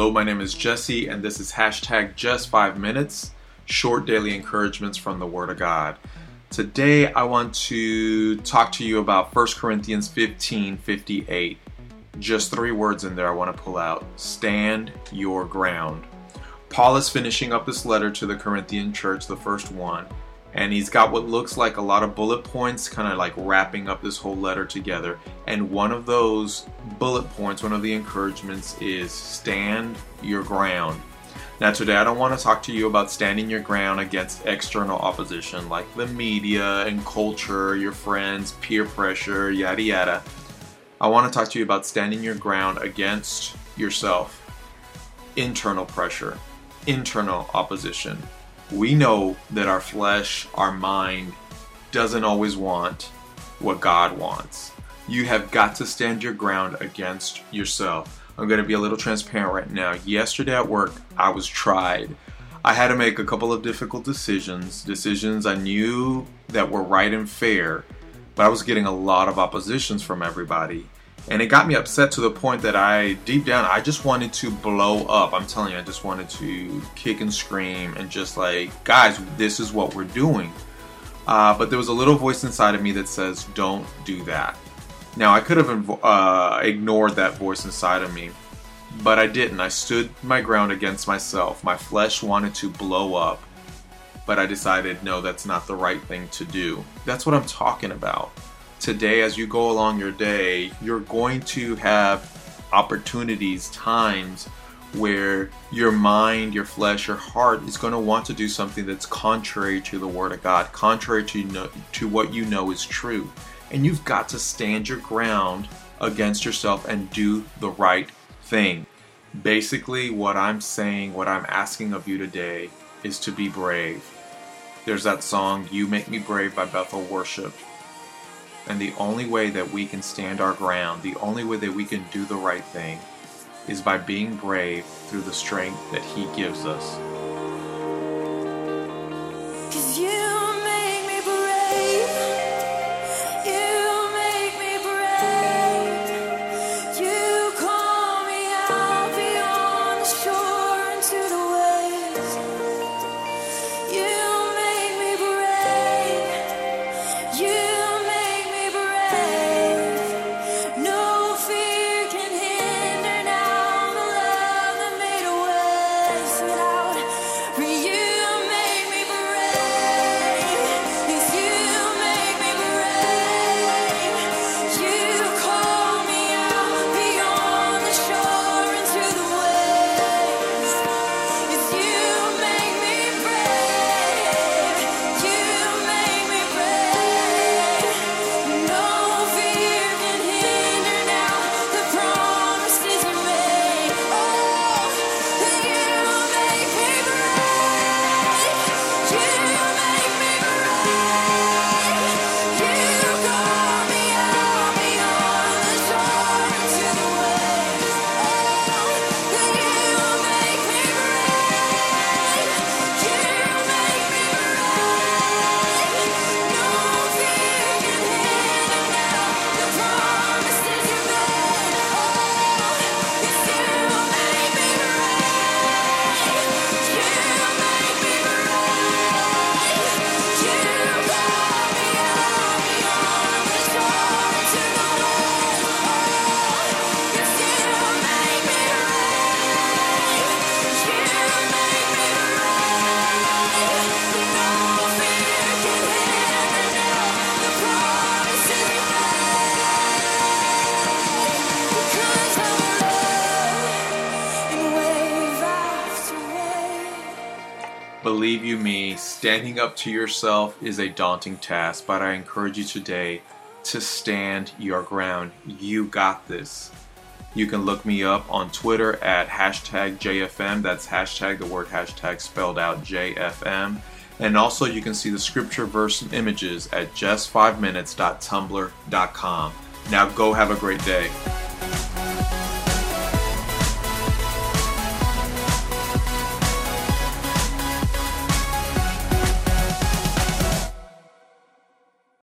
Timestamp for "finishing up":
17.10-17.66